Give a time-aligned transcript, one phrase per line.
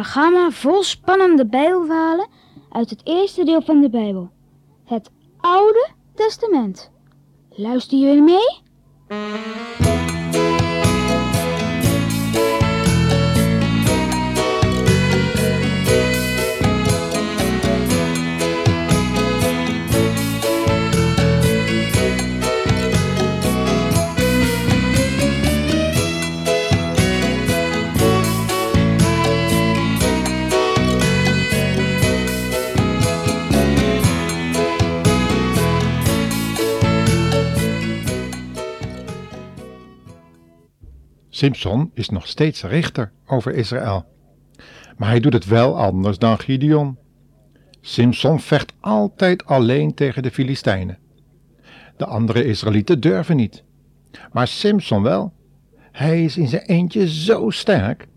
[0.00, 2.28] programma vol spannende Bijbelverhalen
[2.72, 4.30] uit het eerste deel van de Bijbel.
[4.84, 5.10] Het
[5.40, 6.90] Oude Testament.
[7.50, 9.89] Luister jullie mee?
[41.40, 44.04] Simson is nog steeds richter over Israël.
[44.96, 46.96] Maar hij doet het wel anders dan Gideon.
[47.80, 50.98] Simson vecht altijd alleen tegen de Filistijnen.
[51.96, 53.64] De andere Israëlieten durven niet.
[54.32, 55.32] Maar Simson wel.
[55.92, 58.08] Hij is in zijn eentje zo sterk.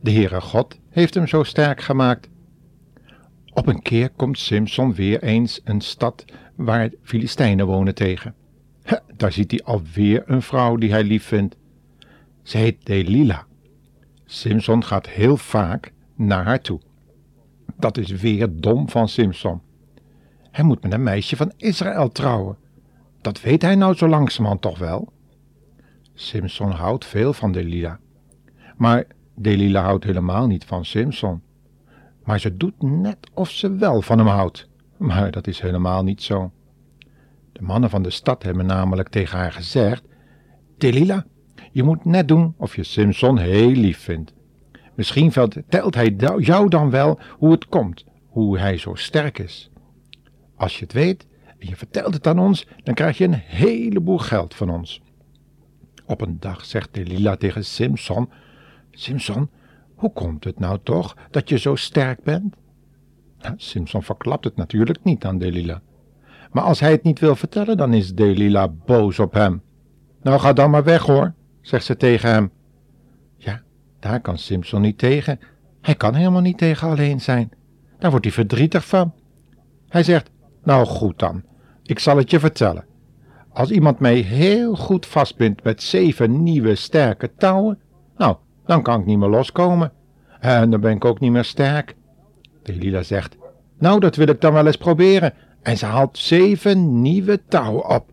[0.00, 2.28] De Heere God heeft hem zo sterk gemaakt.
[3.52, 6.24] Op een keer komt Simson weer eens een stad
[6.56, 8.34] waar Filistijnen wonen tegen.
[9.16, 11.56] daar ziet hij alweer een vrouw die hij lief vindt.
[12.42, 13.46] Ze heet Delila.
[14.24, 16.80] Simson gaat heel vaak naar haar toe.
[17.76, 19.60] Dat is weer dom van Simson.
[20.50, 22.56] Hij moet met een meisje van Israël trouwen.
[23.20, 25.12] Dat weet hij nou zo langzamerhand toch wel.
[26.14, 27.98] Simson houdt veel van Delila.
[28.76, 31.42] Maar Delila houdt helemaal niet van Simson.
[32.24, 34.68] Maar ze doet net of ze wel van hem houdt.
[34.96, 36.52] Maar dat is helemaal niet zo.
[37.52, 40.04] De mannen van de stad hebben namelijk tegen haar gezegd:
[40.78, 41.26] Delila,
[41.70, 44.32] je moet net doen of je Simpson heel lief vindt.
[44.94, 49.70] Misschien vertelt hij jou dan wel hoe het komt, hoe hij zo sterk is.
[50.56, 51.26] Als je het weet
[51.58, 55.02] en je vertelt het aan ons, dan krijg je een heleboel geld van ons.
[56.06, 58.30] Op een dag zegt Delilah tegen Simpson:
[58.90, 59.50] Simpson,
[59.94, 62.56] hoe komt het nou toch dat je zo sterk bent?
[63.38, 65.78] Nou, Simpson verklapt het natuurlijk niet aan Delilah.
[66.52, 69.62] Maar als hij het niet wil vertellen, dan is Delilah boos op hem.
[70.22, 72.50] Nou, ga dan maar weg hoor, zegt ze tegen hem.
[73.36, 73.62] Ja,
[74.00, 75.40] daar kan Simpson niet tegen.
[75.80, 77.50] Hij kan helemaal niet tegen alleen zijn.
[77.98, 79.14] Daar wordt hij verdrietig van.
[79.88, 80.30] Hij zegt:
[80.64, 81.42] Nou goed dan,
[81.82, 82.84] ik zal het je vertellen.
[83.52, 87.78] Als iemand mij heel goed vastbindt met zeven nieuwe sterke touwen,
[88.16, 88.36] nou,
[88.66, 89.92] dan kan ik niet meer loskomen.
[90.40, 91.96] En dan ben ik ook niet meer sterk.
[92.62, 93.36] Delila zegt:
[93.78, 95.32] Nou, dat wil ik dan wel eens proberen.
[95.62, 98.11] En ze haalt zeven nieuwe touwen op.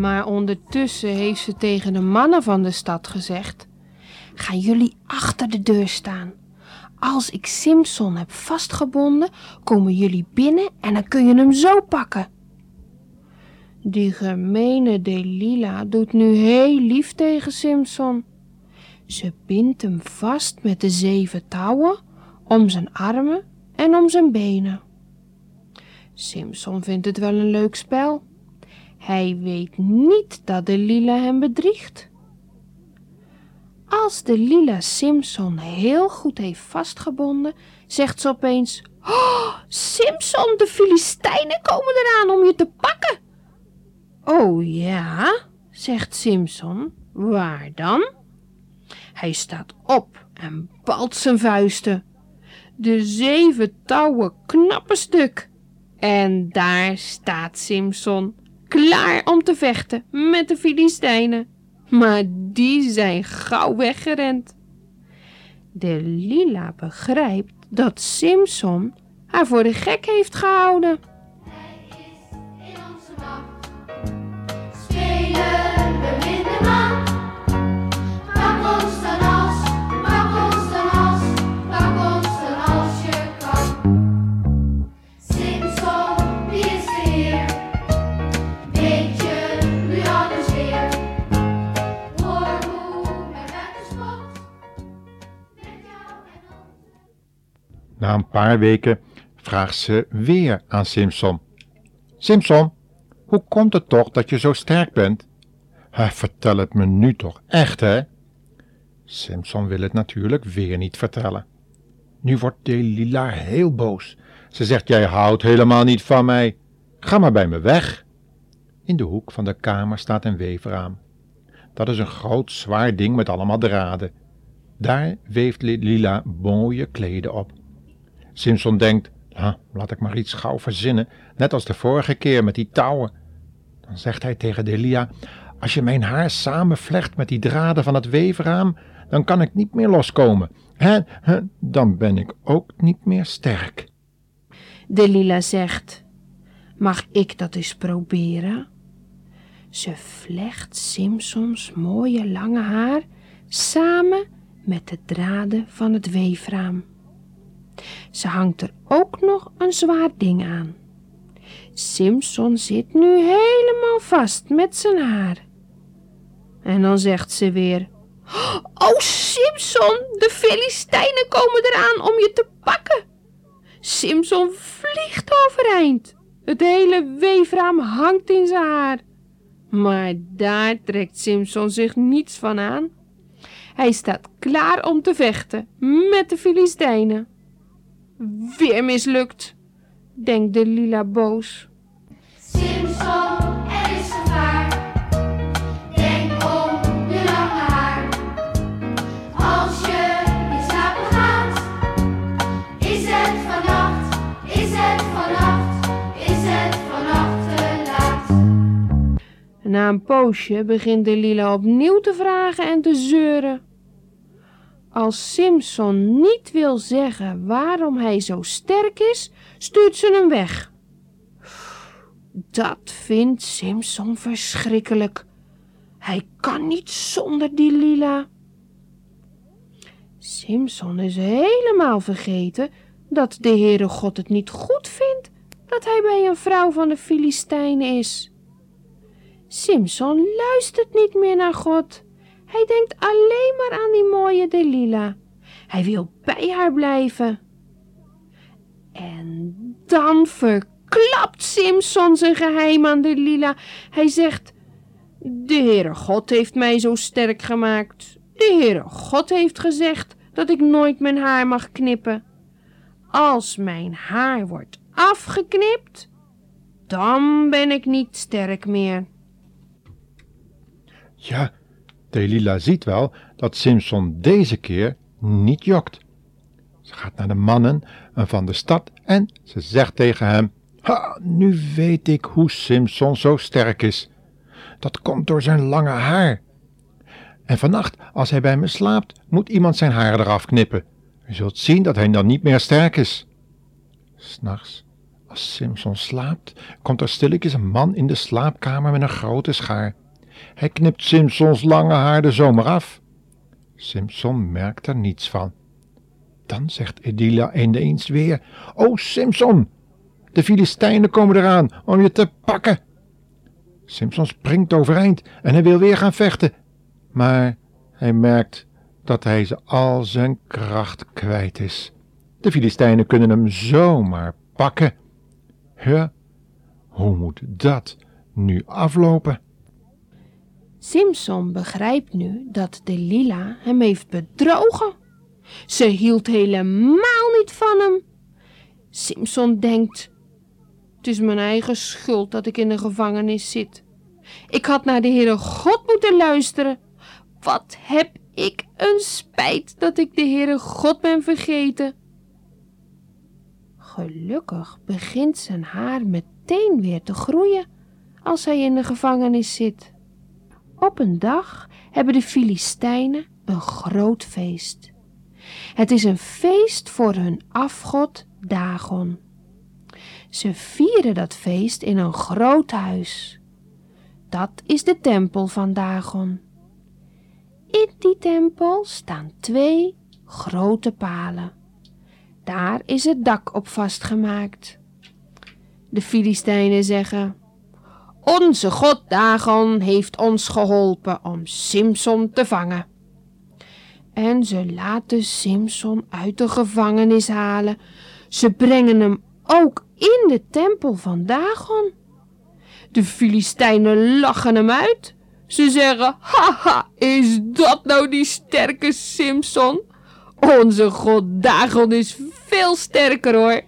[0.00, 3.68] Maar ondertussen heeft ze tegen de mannen van de stad gezegd:
[4.34, 6.32] Gaan jullie achter de deur staan.
[6.98, 9.28] Als ik Simpson heb vastgebonden,
[9.64, 12.28] komen jullie binnen en dan kun je hem zo pakken.
[13.82, 18.24] Die gemene Delila doet nu heel lief tegen Simpson.
[19.06, 21.98] Ze bindt hem vast met de zeven touwen
[22.44, 23.42] om zijn armen
[23.74, 24.80] en om zijn benen.
[26.14, 28.28] Simpson vindt het wel een leuk spel.
[29.00, 32.08] Hij weet niet dat de Lila hem bedriegt.
[33.88, 37.52] Als de Lila Simpson heel goed heeft vastgebonden,
[37.86, 43.18] zegt ze opeens: Oh, Simpson, de Filistijnen komen eraan om je te pakken.
[44.24, 46.92] Oh ja, zegt Simpson.
[47.12, 48.12] Waar dan?
[49.12, 52.04] Hij staat op en balt zijn vuisten.
[52.76, 55.48] De zeven touwen knappen stuk.
[55.98, 58.34] En daar staat Simpson
[58.70, 61.48] klaar om te vechten met de Filistijnen.
[61.88, 64.54] Maar die zijn gauw weggerend.
[65.72, 68.94] De Lila begrijpt dat Simson
[69.26, 70.98] haar voor de gek heeft gehouden.
[98.10, 98.98] Na een paar weken
[99.36, 101.40] vraagt ze weer aan Simson.
[102.18, 102.72] Simson,
[103.26, 105.28] hoe komt het toch dat je zo sterk bent?
[105.92, 108.00] vertel het me nu toch echt, hè?
[109.04, 111.46] Simson wil het natuurlijk weer niet vertellen.
[112.20, 114.16] Nu wordt Delila heel boos.
[114.48, 116.56] Ze zegt: Jij houdt helemaal niet van mij.
[117.00, 118.04] Ga maar bij me weg.
[118.84, 120.98] In de hoek van de kamer staat een weefraam.
[121.74, 124.10] Dat is een groot zwaar ding met allemaal draden.
[124.78, 127.58] Daar weeft Lila mooie kleden op.
[128.40, 129.10] Simpson denkt:
[129.72, 133.12] laat ik maar iets gauw verzinnen, net als de vorige keer met die touwen.
[133.80, 135.08] Dan zegt hij tegen Delia:
[135.58, 138.76] Als je mijn haar samenvlecht met die draden van het weefraam,
[139.08, 140.50] dan kan ik niet meer loskomen.
[141.60, 143.88] Dan ben ik ook niet meer sterk.
[144.88, 146.04] Delila zegt:
[146.76, 148.66] Mag ik dat eens proberen?
[149.70, 153.02] Ze vlecht Simpsons mooie lange haar
[153.48, 154.24] samen
[154.64, 156.84] met de draden van het weefraam.
[158.10, 160.76] Ze hangt er ook nog een zwaar ding aan.
[161.74, 165.44] Simpson zit nu helemaal vast met zijn haar.
[166.62, 167.88] En dan zegt ze weer:
[168.74, 173.04] Oh, Simpson, de Filistijnen komen eraan om je te pakken.
[173.80, 176.14] Simpson vliegt overeind.
[176.44, 178.98] Het hele weefraam hangt in zijn haar.
[179.70, 182.90] Maar daar trekt Simpson zich niets van aan.
[183.74, 185.68] Hij staat klaar om te vechten
[186.10, 187.28] met de Filistijnen.
[188.58, 189.54] Weer mislukt,
[190.14, 191.68] denkt de lila boos.
[192.38, 194.68] Simpson, er is gevaar.
[195.94, 196.80] Denk om
[197.10, 198.08] je lange haar.
[199.34, 201.62] Als je in slaap gaat,
[202.78, 208.42] is het vannacht, is het vannacht, is het vannacht te laat.
[209.62, 213.60] Na een poosje begint de lila opnieuw te vragen en te zeuren.
[214.92, 220.72] Als Simpson niet wil zeggen waarom hij zo sterk is, stuurt ze hem weg.
[222.32, 225.24] Dat vindt Simpson verschrikkelijk.
[225.98, 228.28] Hij kan niet zonder die lila.
[230.18, 232.70] Simpson is helemaal vergeten
[233.08, 235.30] dat de Heere God het niet goed vindt
[235.66, 238.32] dat hij bij een vrouw van de Filistijnen is.
[239.48, 242.02] Simpson luistert niet meer naar God.
[242.50, 245.16] Hij denkt alleen maar aan die mooie Delila.
[245.66, 247.38] Hij wil bij haar blijven.
[248.92, 249.54] En
[249.86, 253.56] dan verklapt Simpson zijn geheim aan Delila.
[253.90, 254.52] Hij zegt:
[255.18, 258.18] De Heere God heeft mij zo sterk gemaakt.
[258.32, 262.24] De Heere God heeft gezegd dat ik nooit mijn haar mag knippen.
[263.10, 266.10] Als mijn haar wordt afgeknipt,
[266.86, 269.06] dan ben ik niet sterk meer.
[271.14, 271.52] Ja,
[272.10, 276.00] Delila ziet wel dat Simpson deze keer niet jokt.
[276.80, 277.82] Ze gaat naar de mannen
[278.14, 283.36] van de stad en ze zegt tegen hem: Ha, nu weet ik hoe Simpson zo
[283.36, 284.10] sterk is.
[284.78, 286.40] Dat komt door zijn lange haar.
[287.44, 290.84] En vannacht, als hij bij me slaapt, moet iemand zijn haar eraf knippen.
[291.28, 293.26] U zult zien dat hij dan niet meer sterk is.
[294.16, 294.84] S'nachts,
[295.28, 296.52] als Simpson slaapt,
[296.82, 299.94] komt er stilletjes een man in de slaapkamer met een grote schaar.
[300.54, 303.00] Hij knipt Simpsons lange haar de zomer af.
[303.76, 305.52] Simpson merkt er niets van.
[306.46, 308.42] Dan zegt Edila ineens weer:
[308.74, 309.68] O Simpson,
[310.32, 312.78] de Filistijnen komen eraan om je te pakken.
[313.84, 316.52] Simpson springt overeind en hij wil weer gaan vechten,
[317.12, 317.56] maar
[317.92, 318.66] hij merkt
[319.04, 321.92] dat hij ze al zijn kracht kwijt is.
[322.40, 324.94] De Filistijnen kunnen hem zomaar pakken.
[325.76, 326.04] Huh,
[326.88, 327.96] hoe moet dat
[328.34, 329.40] nu aflopen?
[330.82, 334.92] Simpson begrijpt nu dat Delila hem heeft bedrogen.
[335.66, 338.02] Ze hield helemaal niet van hem.
[338.90, 340.10] Simpson denkt:
[340.96, 343.84] Het is mijn eigen schuld dat ik in de gevangenis zit.
[344.48, 346.78] Ik had naar de Heere God moeten luisteren.
[347.40, 351.94] Wat heb ik een spijt dat ik de Heere God ben vergeten.
[353.78, 357.66] Gelukkig begint zijn haar meteen weer te groeien
[358.22, 359.92] als hij in de gevangenis zit.
[360.80, 364.92] Op een dag hebben de Filistijnen een groot feest.
[365.74, 369.18] Het is een feest voor hun afgod Dagon.
[370.30, 373.40] Ze vieren dat feest in een groot huis.
[374.28, 376.40] Dat is de tempel van Dagon.
[377.70, 381.52] In die tempel staan twee grote palen.
[382.44, 384.78] Daar is het dak op vastgemaakt.
[385.88, 387.39] De Filistijnen zeggen:
[388.38, 392.86] onze god Dagon heeft ons geholpen om Simson te vangen.
[394.14, 397.78] En ze laten Simson uit de gevangenis halen.
[398.28, 401.92] Ze brengen hem ook in de tempel van Dagon.
[402.90, 405.14] De Filistijnen lachen hem uit.
[405.46, 409.80] Ze zeggen, haha, is dat nou die sterke Simson?
[410.60, 413.62] Onze god Dagon is veel sterker hoor.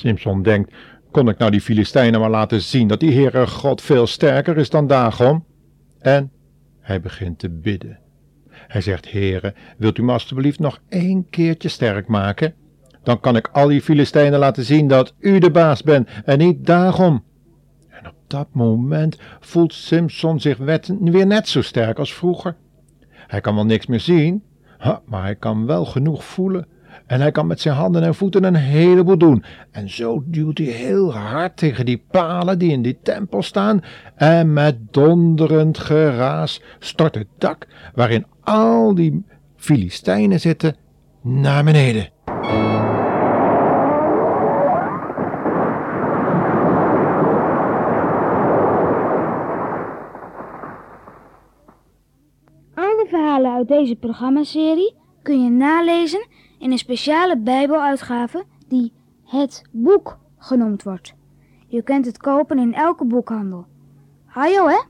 [0.00, 0.74] Simson denkt,
[1.10, 4.70] kon ik nou die Filistijnen maar laten zien dat die Heere God veel sterker is
[4.70, 5.44] dan Dagon?
[5.98, 6.30] En
[6.80, 7.98] hij begint te bidden.
[8.48, 12.54] Hij zegt, Heere, wilt u me alstublieft nog één keertje sterk maken?
[13.02, 16.66] Dan kan ik al die Filistijnen laten zien dat u de baas bent en niet
[16.66, 17.22] Dagon.
[17.88, 20.58] En op dat moment voelt Simson zich
[20.98, 22.56] weer net zo sterk als vroeger.
[23.10, 24.42] Hij kan wel niks meer zien,
[25.04, 26.66] maar hij kan wel genoeg voelen.
[27.06, 29.44] En hij kan met zijn handen en voeten een heleboel doen.
[29.70, 33.80] En zo duwt hij heel hard tegen die palen die in die tempel staan.
[34.16, 39.24] En met donderend geraas stort het dak waarin al die
[39.56, 40.76] Filistijnen zitten
[41.22, 42.08] naar beneden.
[52.74, 56.26] Alle verhalen uit deze programmaserie kun je nalezen
[56.60, 58.92] in een speciale Bijbeluitgave die
[59.24, 61.14] Het Boek genoemd wordt.
[61.66, 63.66] Je kunt het kopen in elke boekhandel.
[64.26, 64.80] Hajo hè?